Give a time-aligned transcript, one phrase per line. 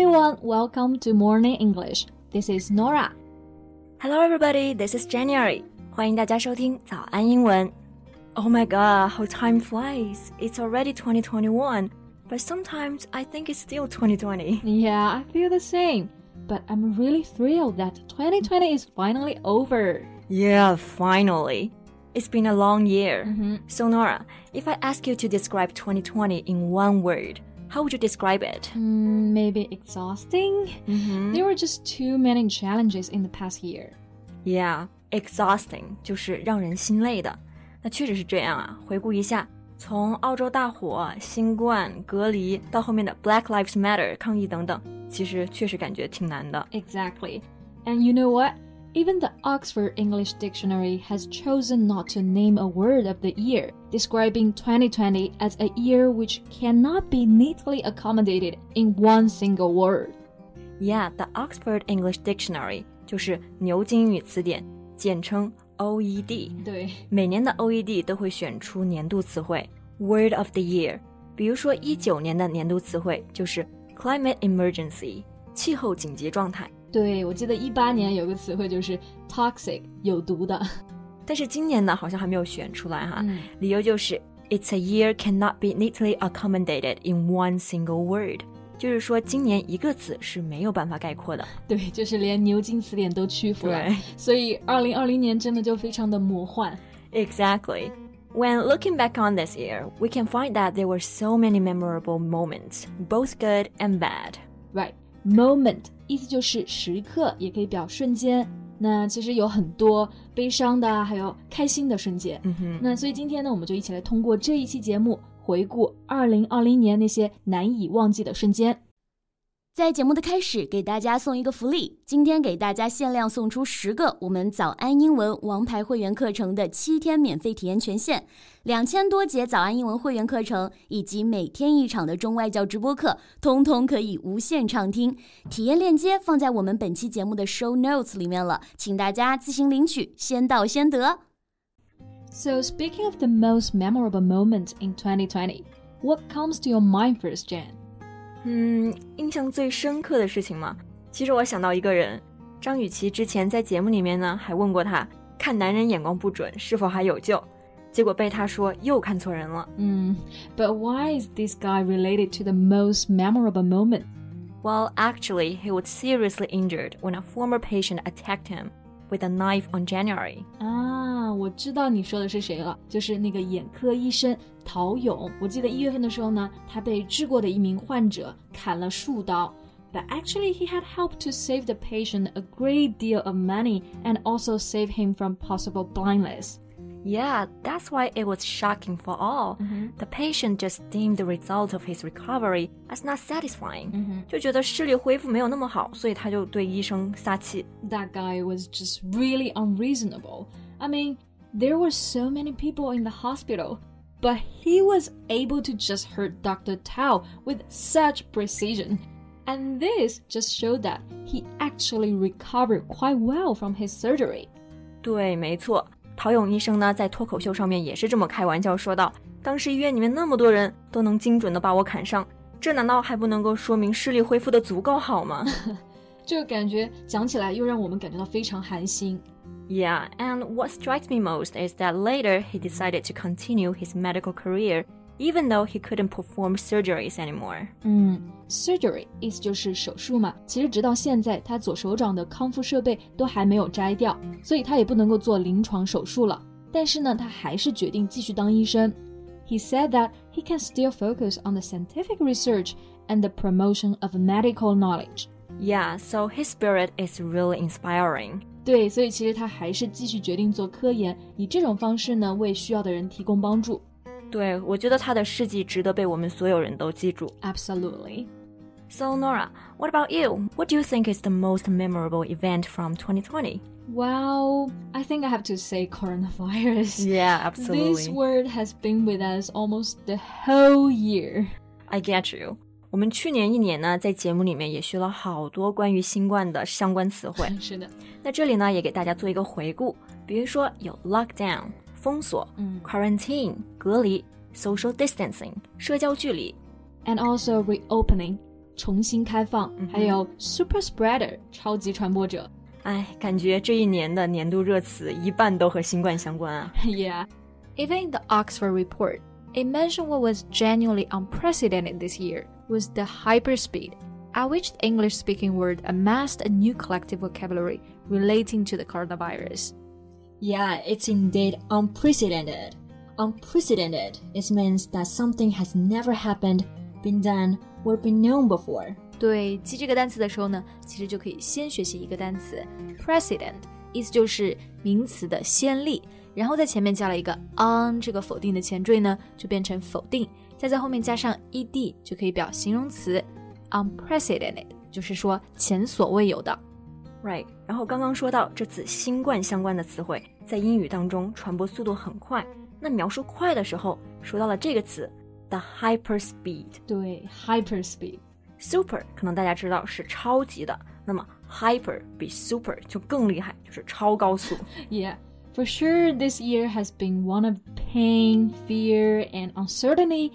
[0.00, 2.06] everyone, welcome to Morning English.
[2.32, 3.12] This is Norah.
[4.00, 4.72] Hello, everybody.
[4.72, 5.62] This is January.
[5.90, 7.70] 欢迎大家收听早安英文。
[8.32, 10.30] Oh my god, how time flies!
[10.38, 11.90] It's already 2021,
[12.30, 14.62] but sometimes I think it's still 2020.
[14.64, 16.08] Yeah, I feel the same.
[16.48, 20.00] But I'm really thrilled that 2020 is finally over.
[20.30, 21.72] Yeah, finally.
[22.14, 23.26] It's been a long year.
[23.26, 23.58] Mm -hmm.
[23.68, 24.24] So, Norah,
[24.54, 28.69] if I ask you to describe 2020 in one word, how would you describe it?
[28.75, 30.69] Mm, maybe exhausting?
[30.87, 33.91] There were just too many challenges in the past year.
[34.43, 37.37] Yeah, exhausting 就是让人心累的。
[37.81, 38.79] 那确实是这样啊。
[38.85, 46.65] 回顾一下，从澳洲大火、新冠、隔离到后面的 Black Lives Matter 抗议等等，其实确实感觉挺难的。
[46.71, 47.41] Exactly.
[47.85, 48.53] And you know what?
[48.93, 53.71] Even the Oxford English Dictionary has chosen not to name a word of the year,
[53.91, 60.13] describing 2020 as a year which cannot be neatly accommodated in one single word.
[60.79, 64.63] Yeah, the Oxford English Dictionary 就是牛津英语词典，
[64.95, 66.63] 简称 OED。
[66.63, 69.69] 对，每年的 OED 都会选出年度词汇
[69.99, 70.99] Word of the Year。
[71.35, 76.71] 比如说一九年的年度词汇就是 Climate Emergency，气候紧急状态。
[76.91, 78.97] 对，我记得一八年有个词汇就是
[79.29, 80.59] toxic，有毒的。
[81.25, 83.17] 但是今年呢，好像还没有选出来哈。
[83.21, 88.41] 嗯理由就是 It's a year cannot be neatly accommodated in one single word，
[88.77, 91.43] 就是说今年一个词是没有办法概括的。
[91.67, 93.95] 对，就是连牛津词典都屈服了对。
[94.15, 96.77] 所以二零二零年真的就非常的魔幻。
[97.11, 97.91] Exactly.
[98.33, 102.19] When looking back on this year, we can find that there were so many memorable
[102.19, 104.35] moments, both good and bad.
[104.73, 104.91] Right,
[105.26, 108.48] Moment 意思就是时刻，也可以表瞬间。
[108.78, 112.40] 那其实有很多悲伤的啊，还有开心的瞬间。
[112.44, 112.78] 嗯哼。
[112.82, 118.74] 那所以今天呢，我们就一起来通过这一期节目，回顾二零二零年那些难以忘记的瞬间。
[119.72, 128.24] 在节目的开始，给大家送一个福利，今天给大家限量送出十个我们早安英文王牌会员课程的七天免费体验权限，
[128.64, 135.16] 两千多节早安英文会员课程以及每天一场的中外教直播课，通通可以无限畅听。
[135.48, 141.20] 体验链接放在我们本期节目的 show notes 里面了，请大家自行领取，先到先得。
[142.32, 145.62] So speaking of the most memorable moment in 2020,
[146.02, 147.79] what comes to your mind first, Jan?
[148.43, 150.75] 嗯，印象最深刻的事情嘛，
[151.11, 152.21] 其实我想到一个人，
[152.61, 155.07] 张雨绮之前在节目里面呢还问过他，
[155.37, 157.43] 看男人眼光不准是否还有救，
[157.91, 159.67] 结果被他说又看错人了。
[159.77, 160.15] Hmm,
[160.55, 164.03] but why is this guy related to the most memorable moment?
[164.61, 168.71] Well, actually, he was seriously injured when a former patient attacked him
[169.09, 170.43] with a knife on January.
[171.29, 174.35] 啊，我知道你说的是谁了，就是那个眼科医生
[174.65, 175.29] 陶勇。
[175.39, 179.53] 我记得一月份的时候呢，他被治过的一名患者砍了数刀。
[179.93, 184.57] But actually, he had helped to save the patient a great deal of money and also
[184.57, 186.55] save him from possible blindness.
[187.05, 189.57] Yeah, that's why it was shocking for all.
[189.99, 193.91] The patient just deemed the result of his recovery as not satisfying.
[194.27, 197.63] 就觉得视力恢复没有那么好，所以他就对医生撒气。
[197.91, 200.47] That guy was just really unreasonable.
[200.79, 201.17] I mean,
[201.53, 203.77] there were so many people in the hospital,
[204.21, 206.77] but he was able to just hurt Dr.
[206.83, 208.97] Tao with such precision.
[209.45, 214.47] And this just showed that he actually recovered quite well from his surgery.
[215.01, 215.85] 对，没错。
[216.17, 222.25] 陶勇医生呢，在脱口秀上面也是这么开玩笑说道：“当时医院里面那么多人都能精准的把我砍伤，
[222.59, 225.45] 这难道还不能够说明视力恢复的足够好吗
[226.25, 229.21] 这个感觉讲起来又让我们感觉到非常寒心。
[229.67, 234.31] ？”Yeah, and what strikes me most is that later he decided to continue his medical
[234.31, 234.85] career,
[235.17, 237.67] even though he couldn't perform surgeries anymore.
[237.83, 240.35] 嗯，surgery 意思就是手术嘛。
[240.45, 246.41] 其实直到现在，他左手掌的康复设备都还没有摘掉，所以他也不能够做临床手术了。
[246.71, 248.93] 但是呢，他还是决定继续当医生。
[249.47, 252.73] He said that he can still focus on the scientific research
[253.07, 255.27] and the promotion of medical knowledge.
[255.59, 258.41] Yeah, so his spirit is really inspiring.
[258.70, 263.82] 对，所以其实他还是继续决定做科研，以这种方式呢为需要的人提供帮助。
[264.30, 267.28] 对，我觉得他的事迹值得被我们所有人都记住。
[267.42, 268.26] Absolutely.
[268.88, 270.48] So Norah, what about you?
[270.54, 273.60] What do you think is the most memorable event from 2020?
[273.92, 277.04] Well, I think I have to say coronavirus.
[277.10, 277.94] Yeah, absolutely.
[277.94, 281.48] This word has been with us almost the whole year.
[281.88, 282.56] I get you.
[282.91, 287.47] 我们去年一年呢，在节目里面也学了好多关于新冠的相关词汇。
[287.59, 287.89] 是的，
[288.23, 289.95] 那这里呢，也给大家做一个回顾，
[290.25, 294.23] 比如说有 lockdown 封锁，嗯，quarantine 隔离，
[294.53, 296.55] social distancing 社交距离，
[297.05, 298.37] and also reopening
[298.77, 302.49] 重新开放，嗯哼还有 super spreader 超级传播者。
[302.83, 306.71] 哎，感觉这一年的年度热词一半都和新冠相关啊。
[306.85, 307.25] yeah.
[307.75, 309.19] Even in the Oxford report,
[309.53, 313.92] it mentioned what was genuinely unprecedented this year was the hyperspeed,
[314.34, 319.74] at which the English speaking world amassed a new collective vocabulary relating to the coronavirus.
[320.40, 322.76] Yeah, it's indeed unprecedented.
[323.18, 326.64] Unprecedented, it means that something has never happened,
[327.02, 328.94] been done, or been known before.
[329.18, 332.64] 对，记这个单词的时候呢，其实就可以先学习一个单词
[332.98, 333.56] precedent，
[333.92, 336.00] 意思就是名词的先例，
[336.34, 340.26] 然后在前面加了一个 un 这个否定的前缀呢，就变成否定，
[340.59, 343.23] 再在后面加上 ed 就可以表形容词
[343.71, 346.57] unprecedented，就是说前所未有的。
[347.23, 352.45] Right，然后刚刚说到这次新冠相关的词汇，在英语当中传播速度很快。
[352.79, 355.11] 那描述快的时候，说到了这个词，
[355.49, 356.67] the hyperspeed。
[356.85, 358.19] 对，hyperspeed。
[358.59, 364.55] Super 可能大家知道是超级的，那么 hyper 比 super 就更厉害，就是超高速。
[364.89, 365.15] Yeah,
[365.53, 367.57] for sure, this year has been one of
[367.91, 370.31] pain, fear, and uncertainty.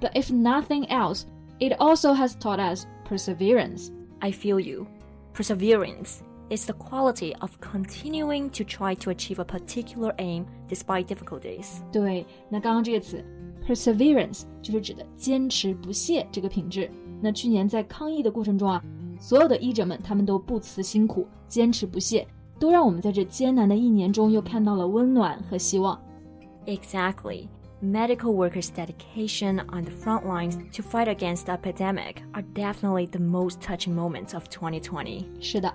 [0.00, 1.24] But if nothing else,
[1.58, 3.90] it also has taught us perseverance.
[4.20, 4.86] I feel you.
[5.32, 11.80] Perseverance is the quality of continuing to try to achieve a particular aim despite difficulties.
[11.90, 13.24] 对，那刚刚这个词
[13.66, 16.90] perseverance 就是指的坚持不懈这个品质。
[17.20, 18.82] 那去年在抗疫的过程中啊，
[19.18, 22.26] 所有的医者们他们都不辞辛苦，坚持不懈，
[22.58, 25.98] 都让我们在这艰难的一年中又看到了温暖和希望。
[26.66, 27.48] Exactly.
[27.82, 33.18] Medical workers' dedication on the front lines to fight against the epidemic are definitely the
[33.18, 35.26] most touching moments of 2020.
[35.38, 35.72] 是的，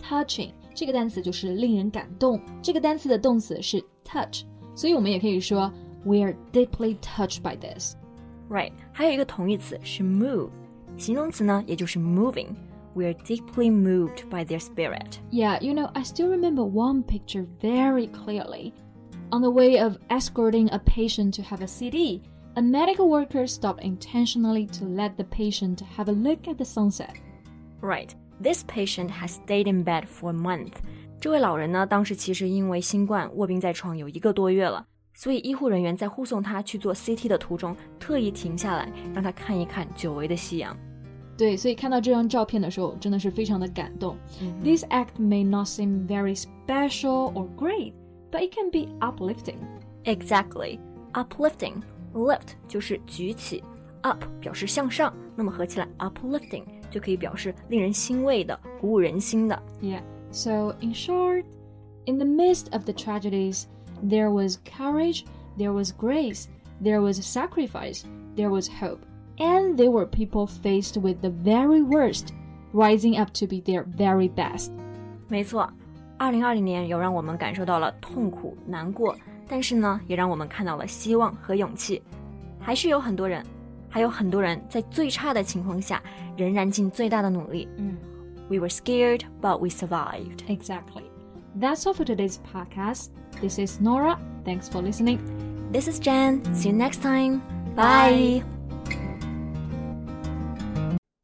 [0.00, 2.40] touching 这个单词就是令人感动。
[2.62, 4.44] 这个单词的动词是 touch，
[4.76, 5.72] 所以我们也可以说
[6.04, 7.96] we are deeply touched by this。
[8.48, 8.72] Right.
[8.92, 10.50] 还有一个同义词是 move，
[10.96, 12.54] 形容词呢也就是 moving.
[12.94, 15.18] We are deeply moved by their spirit.
[15.30, 18.72] Yeah, you know, I still remember one picture very clearly.
[19.33, 22.21] On the way of escorting a patient to have a CT,
[22.55, 27.15] a medical worker stopped intentionally to let the patient have a look at the sunset.
[27.81, 28.13] Right.
[28.39, 30.73] This patient has stayed in bed for a month.
[31.19, 34.85] 这位老人呢，当时其实因为新冠卧病在床有一个多月了，
[35.15, 40.77] 所以医护人员在护送他去做 CT 的途中，特意停下来让他看一看久违的夕阳。
[41.35, 44.15] 对，所以看到这张照片的时候，真的是非常的感动。
[44.39, 44.63] Mm hmm.
[44.63, 47.93] This act may not seem very special or great,
[48.32, 49.58] but it can be uplifting.
[50.04, 50.78] Exactly.
[51.12, 51.82] Uplifting.
[52.14, 53.62] Lift 就是举起，
[54.02, 59.62] up 表示向上，那么合起来 uplifting 就可以表示令人欣慰的、鼓舞人心的。
[59.82, 60.02] Yeah.
[60.30, 61.44] So, in short,
[62.06, 63.64] in the midst of the tragedies,
[64.02, 65.24] there was courage,
[65.56, 66.46] there was grace,
[66.82, 68.04] there was sacrifice,
[68.36, 69.00] there was hope,
[69.38, 72.32] and there were people faced with the very worst,
[72.72, 74.70] rising up to be their very best.
[75.28, 75.70] 没错，
[76.23, 79.13] 二零二零年又让我们感受到了痛苦、难过，
[79.45, 82.01] 但是呢，也让我们看到了希望和勇气。
[82.61, 83.45] 还是有很多人，
[83.89, 86.01] 还有很多人，在最差的情况下，
[86.37, 87.67] 仍然尽最大的努力。
[87.75, 87.97] 嗯
[88.47, 90.45] ，We were scared, but we survived.
[90.47, 91.03] Exactly.
[91.59, 93.07] That's all for today's podcast.
[93.41, 94.17] This is Norah.
[94.45, 95.19] Thanks for listening.
[95.73, 96.41] This is Jen.
[96.55, 97.41] See you next time.
[97.75, 98.41] Bye.
[98.41, 98.62] Bye.